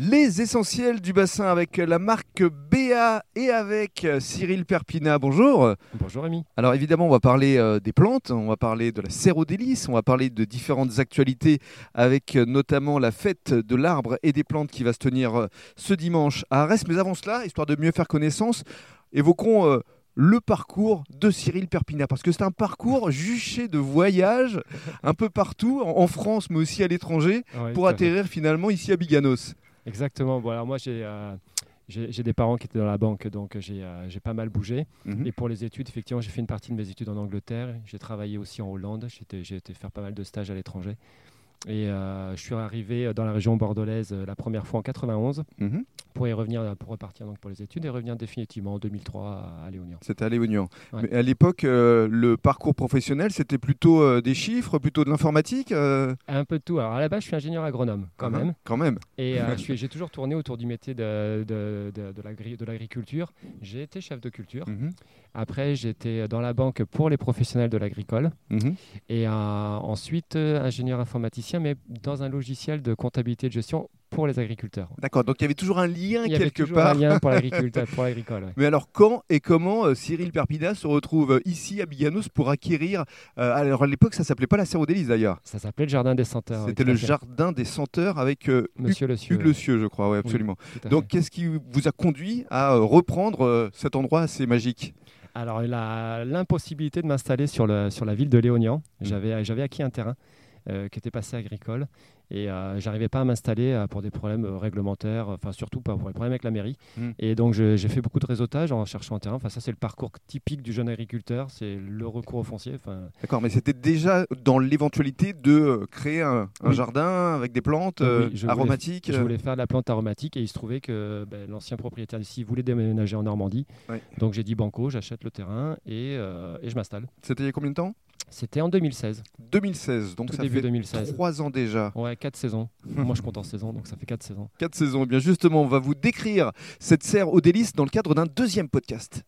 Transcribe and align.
Les 0.00 0.40
essentiels 0.40 1.00
du 1.00 1.12
bassin 1.12 1.46
avec 1.46 1.78
la 1.78 1.98
marque 1.98 2.44
BA 2.70 3.24
et 3.34 3.50
avec 3.50 4.06
Cyril 4.20 4.64
Perpina. 4.64 5.18
Bonjour. 5.18 5.74
Bonjour 5.98 6.22
Rémi. 6.22 6.44
Alors 6.56 6.72
évidemment, 6.74 7.06
on 7.06 7.10
va 7.10 7.18
parler 7.18 7.56
euh, 7.56 7.80
des 7.80 7.92
plantes, 7.92 8.30
on 8.30 8.46
va 8.46 8.56
parler 8.56 8.92
de 8.92 9.02
la 9.02 9.10
serre 9.10 9.36
on 9.36 9.92
va 9.92 10.02
parler 10.02 10.30
de 10.30 10.44
différentes 10.44 11.00
actualités 11.00 11.58
avec 11.94 12.36
euh, 12.36 12.44
notamment 12.44 13.00
la 13.00 13.10
fête 13.10 13.52
de 13.52 13.74
l'arbre 13.74 14.20
et 14.22 14.32
des 14.32 14.44
plantes 14.44 14.70
qui 14.70 14.84
va 14.84 14.92
se 14.92 14.98
tenir 14.98 15.34
euh, 15.34 15.46
ce 15.74 15.94
dimanche 15.94 16.44
à 16.48 16.62
Arès. 16.62 16.86
Mais 16.86 16.96
avant 16.96 17.14
cela, 17.14 17.44
histoire 17.44 17.66
de 17.66 17.74
mieux 17.74 17.90
faire 17.90 18.06
connaissance, 18.06 18.62
évoquons 19.12 19.80
le 20.14 20.40
parcours 20.40 21.02
de 21.10 21.28
Cyril 21.32 21.66
Perpina, 21.66 22.06
parce 22.06 22.22
que 22.22 22.30
c'est 22.30 22.42
un 22.42 22.52
parcours 22.52 23.10
juché 23.10 23.66
de 23.66 23.78
voyages 23.78 24.60
un 25.02 25.14
peu 25.14 25.28
partout, 25.28 25.82
en 25.84 26.06
France, 26.06 26.50
mais 26.50 26.58
aussi 26.58 26.84
à 26.84 26.86
l'étranger, 26.86 27.42
pour 27.74 27.88
atterrir 27.88 28.26
finalement 28.26 28.70
ici 28.70 28.92
à 28.92 28.96
Biganos. 28.96 29.56
Exactement. 29.88 30.40
Bon, 30.40 30.50
alors 30.50 30.66
moi, 30.66 30.76
euh, 30.86 31.36
j'ai 31.88 32.22
des 32.22 32.32
parents 32.32 32.56
qui 32.56 32.66
étaient 32.66 32.78
dans 32.78 32.86
la 32.86 32.98
banque, 32.98 33.26
donc 33.28 33.56
j'ai 33.58 33.82
euh, 33.82 34.08
j'ai 34.08 34.20
pas 34.20 34.34
mal 34.34 34.48
bougé. 34.48 34.86
Mhm. 35.04 35.26
Et 35.26 35.32
pour 35.32 35.48
les 35.48 35.64
études, 35.64 35.88
effectivement, 35.88 36.20
j'ai 36.20 36.30
fait 36.30 36.40
une 36.40 36.46
partie 36.46 36.70
de 36.70 36.76
mes 36.76 36.88
études 36.88 37.08
en 37.08 37.16
Angleterre. 37.16 37.74
J'ai 37.86 37.98
travaillé 37.98 38.38
aussi 38.38 38.62
en 38.62 38.70
Hollande. 38.70 39.08
J'ai 39.08 39.56
été 39.56 39.74
faire 39.74 39.90
pas 39.90 40.02
mal 40.02 40.14
de 40.14 40.22
stages 40.22 40.50
à 40.50 40.54
l'étranger. 40.54 40.96
Et 41.66 41.88
euh, 41.88 42.36
je 42.36 42.40
suis 42.40 42.54
arrivé 42.54 43.12
dans 43.14 43.24
la 43.24 43.32
région 43.32 43.56
bordelaise 43.56 44.12
la 44.12 44.36
première 44.36 44.64
fois 44.64 44.78
en 44.78 44.82
91 44.82 45.42
pour 45.58 45.68
y 46.26 46.32
revenir, 46.32 46.60
euh, 46.60 46.74
pour 46.74 46.90
repartir 46.90 47.26
donc 47.26 47.38
pour 47.38 47.50
les 47.50 47.62
études 47.62 47.84
et 47.84 47.88
revenir 47.88 48.16
définitivement 48.16 48.74
en 48.74 48.78
2003 48.78 49.64
à 49.66 49.70
Léognan. 49.70 49.98
C'était 50.02 50.24
à 50.24 50.28
Léognan. 50.28 50.68
Mais 50.94 51.12
à 51.12 51.22
l'époque, 51.22 51.64
euh, 51.64 52.08
le 52.10 52.36
parcours 52.36 52.74
professionnel, 52.74 53.30
c'était 53.30 53.58
plutôt 53.58 54.02
euh, 54.02 54.20
des 54.20 54.34
chiffres, 54.34 54.78
plutôt 54.78 55.04
de 55.04 55.10
l'informatique 55.10 55.72
Un 55.72 56.44
peu 56.44 56.58
de 56.58 56.64
tout. 56.64 56.78
Alors 56.78 56.92
à 56.92 57.00
la 57.00 57.08
base, 57.08 57.22
je 57.22 57.26
suis 57.28 57.36
ingénieur 57.36 57.64
agronome 57.64 58.08
quand 58.16 58.30
uh-huh. 58.30 58.38
même. 58.38 58.54
Quand 58.64 58.76
même. 58.76 58.98
Et 59.18 59.38
j'ai 59.58 59.88
toujours 59.88 60.10
tourné 60.10 60.34
autour 60.34 60.56
du 60.56 60.66
métier 60.66 60.94
de, 60.94 61.44
de, 61.46 61.92
de, 61.94 62.22
l'agriculture. 62.66 63.32
J'ai 63.62 63.82
été 63.82 64.00
chef 64.00 64.20
de 64.20 64.28
culture. 64.28 64.66
Mm-hmm. 64.66 64.90
Après, 65.34 65.74
j'étais 65.74 66.26
dans 66.26 66.40
la 66.40 66.52
banque 66.52 66.82
pour 66.84 67.10
les 67.10 67.16
professionnels 67.16 67.70
de 67.70 67.76
l'agricole. 67.76 68.30
Mm-hmm. 68.50 68.74
Et 69.08 69.28
ensuite, 69.28 70.36
ingénieur 70.36 71.00
informaticien, 71.00 71.60
mais 71.60 71.76
dans 72.02 72.22
un 72.22 72.28
logiciel 72.28 72.82
de 72.82 72.94
comptabilité 72.94 73.46
et 73.46 73.50
de 73.50 73.54
gestion 73.54 73.88
pour 74.08 74.26
les 74.26 74.38
agriculteurs. 74.38 74.88
D'accord, 74.98 75.24
donc 75.24 75.36
il 75.40 75.42
y 75.42 75.46
avait 75.46 75.54
toujours 75.54 75.78
un 75.78 75.86
lien 75.86 76.24
il 76.24 76.32
y 76.32 76.38
quelque 76.38 76.62
avait 76.62 76.72
part. 76.72 76.90
un 76.90 76.94
lien 76.94 77.18
pour 77.18 77.30
l'agriculteur, 77.30 77.86
pour 77.86 78.04
l'agricole. 78.04 78.52
Mais 78.56 78.66
alors 78.66 78.90
quand 78.92 79.22
et 79.28 79.40
comment 79.40 79.84
euh, 79.84 79.94
Cyril 79.94 80.32
Perpina 80.32 80.74
se 80.74 80.86
retrouve 80.86 81.32
euh, 81.32 81.40
ici 81.44 81.80
à 81.80 81.86
Biganos 81.86 82.28
pour 82.28 82.50
acquérir 82.50 83.04
euh, 83.38 83.54
Alors 83.54 83.82
à 83.82 83.86
l'époque, 83.86 84.14
ça 84.14 84.24
s'appelait 84.24 84.46
pas 84.46 84.56
la 84.56 84.64
Serre 84.64 84.84
d'ailleurs. 84.86 85.38
Ça 85.44 85.58
s'appelait 85.58 85.86
le 85.86 85.90
Jardin 85.90 86.14
des 86.14 86.24
Senteurs. 86.24 86.66
C'était 86.66 86.84
le 86.84 86.94
Jardin 86.94 87.52
des 87.52 87.64
Senteurs 87.64 88.18
avec 88.18 88.50
Monsieur 88.78 89.08
Hugues 89.30 89.42
Le 89.42 89.52
Cieux, 89.52 89.78
je 89.78 89.86
crois, 89.86 90.10
oui, 90.10 90.18
absolument. 90.18 90.56
donc 90.90 91.08
qu'est-ce 91.08 91.30
qui 91.30 91.46
vous 91.46 91.88
a 91.88 91.92
conduit 91.92 92.44
à 92.50 92.74
reprendre 92.74 93.70
cet 93.72 93.96
endroit 93.96 94.22
assez 94.22 94.46
magique? 94.46 94.94
Alors, 95.34 95.62
l'impossibilité 95.62 97.02
de 97.02 97.06
m'installer 97.06 97.46
sur, 97.46 97.66
sur 97.92 98.04
la 98.04 98.14
ville 98.14 98.28
de 98.28 98.38
Léognan. 98.38 98.82
Mmh. 99.00 99.42
J'avais 99.42 99.62
acquis 99.62 99.82
un 99.82 99.90
terrain 99.90 100.16
qui 100.90 100.98
était 100.98 101.10
passé 101.10 101.36
agricole 101.36 101.88
et 102.30 102.50
euh, 102.50 102.78
j'arrivais 102.78 103.08
pas 103.08 103.20
à 103.20 103.24
m'installer 103.24 103.72
euh, 103.72 103.86
pour 103.86 104.02
des 104.02 104.10
problèmes 104.10 104.44
euh, 104.44 104.58
réglementaires, 104.58 105.28
enfin 105.28 105.52
surtout 105.52 105.80
pas 105.80 105.96
pour 105.96 106.08
les 106.08 106.12
problèmes 106.12 106.32
avec 106.32 106.44
la 106.44 106.50
mairie. 106.50 106.76
Hmm. 106.96 107.10
Et 107.18 107.34
donc 107.34 107.54
j'ai 107.54 107.76
fait 107.88 108.02
beaucoup 108.02 108.18
de 108.18 108.26
réseautage 108.26 108.70
en 108.70 108.84
cherchant 108.84 109.16
un 109.16 109.18
terrain. 109.18 109.36
Enfin 109.36 109.48
ça 109.48 109.60
c'est 109.60 109.70
le 109.70 109.78
parcours 109.78 110.12
typique 110.26 110.62
du 110.62 110.72
jeune 110.72 110.88
agriculteur, 110.88 111.50
c'est 111.50 111.76
le 111.76 112.06
recours 112.06 112.40
au 112.40 112.44
foncier. 112.44 112.78
D'accord, 113.22 113.40
mais 113.40 113.48
c'était 113.48 113.72
déjà 113.72 114.26
dans 114.44 114.58
l'éventualité 114.58 115.32
de 115.32 115.86
créer 115.90 116.22
un, 116.22 116.50
jardin 116.70 117.34
avec 117.34 117.52
des 117.52 117.62
plantes 117.62 118.02
aromatiques. 118.46 119.10
je 119.10 119.20
voulais 119.20 119.38
faire 119.38 119.54
de 119.54 119.58
la 119.58 119.66
plante 119.66 119.88
aromatique 119.88 120.36
et 120.36 120.40
il 120.40 120.48
se 120.48 120.54
trouvait 120.54 120.80
que 120.80 121.26
ben, 121.30 121.48
l'ancien 121.48 121.76
propriétaire 121.76 122.18
d'ici 122.18 122.44
voulait 122.44 122.62
déménager 122.62 123.16
en 123.16 123.22
Normandie. 123.22 123.66
Donc 124.18 124.34
j'ai 124.34 124.44
dit 124.44 124.54
banco, 124.54 124.90
j'achète 124.90 125.24
le 125.24 125.30
terrain 125.30 125.76
et, 125.86 126.12
et 126.12 126.68
je 126.68 126.74
m'installe. 126.74 127.06
C'était 127.22 127.44
il 127.44 127.46
y 127.46 127.48
a 127.48 127.52
combien 127.52 127.70
de 127.70 127.76
temps? 127.76 127.94
C'était 128.30 128.60
en 128.60 128.68
2016. 128.68 129.22
2016, 129.52 130.14
donc 130.14 130.32
ça 130.32 130.42
fait 130.42 130.60
2016. 130.60 131.12
3 131.12 131.42
ans 131.42 131.50
déjà. 131.50 131.92
Ouais, 131.94 132.16
4 132.16 132.36
saisons. 132.36 132.68
Moi 132.84 133.14
je 133.14 133.22
compte 133.22 133.36
en 133.38 133.42
saison, 133.42 133.72
donc 133.72 133.86
ça 133.86 133.96
fait 133.96 134.06
4 134.06 134.22
saisons. 134.22 134.48
4 134.58 134.74
saisons. 134.74 135.00
Et 135.00 135.04
eh 135.04 135.06
bien 135.06 135.18
justement, 135.18 135.62
on 135.62 135.66
va 135.66 135.78
vous 135.78 135.94
décrire 135.94 136.52
cette 136.78 137.02
serre 137.02 137.32
aux 137.32 137.40
délices 137.40 137.72
dans 137.72 137.84
le 137.84 137.90
cadre 137.90 138.14
d'un 138.14 138.26
deuxième 138.26 138.68
podcast. 138.68 139.24